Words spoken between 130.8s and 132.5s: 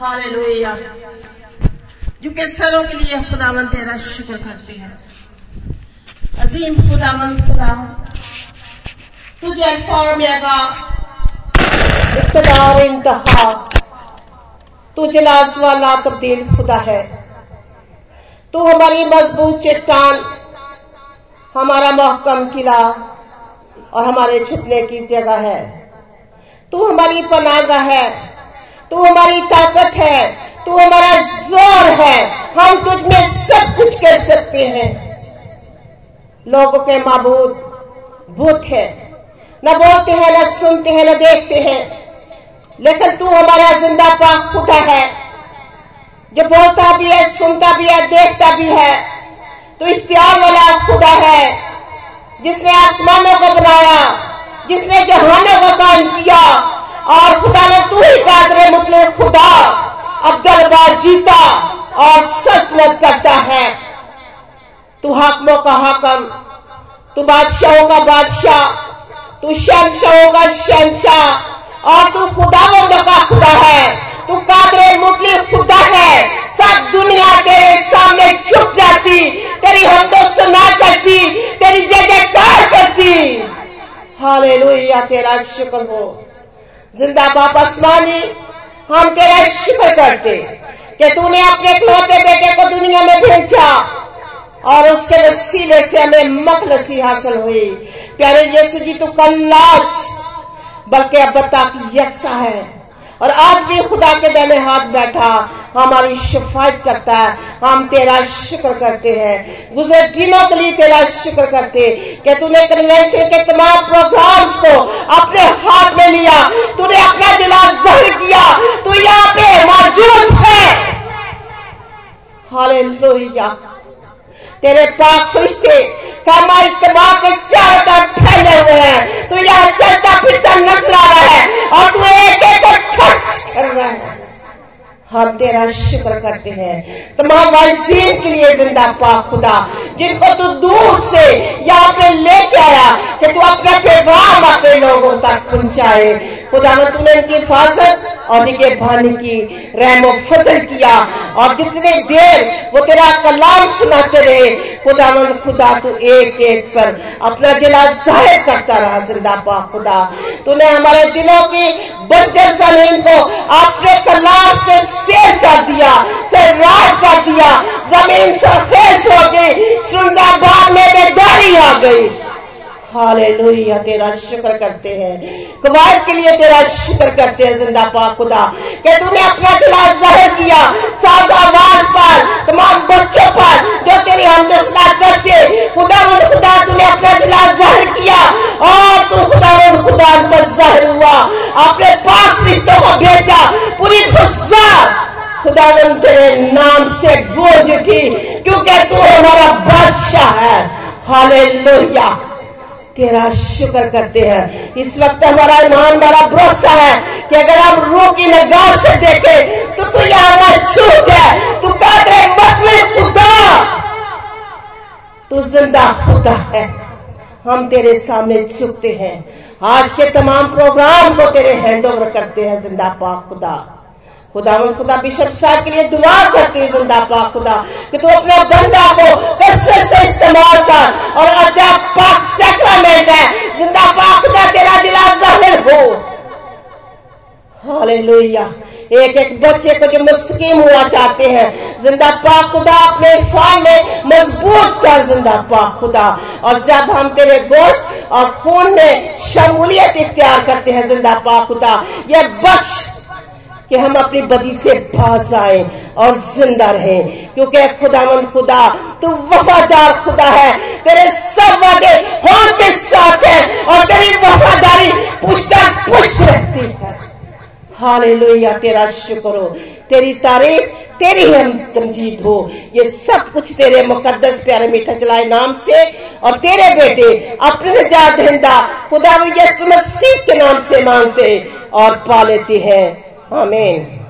आ रहा है और तू एक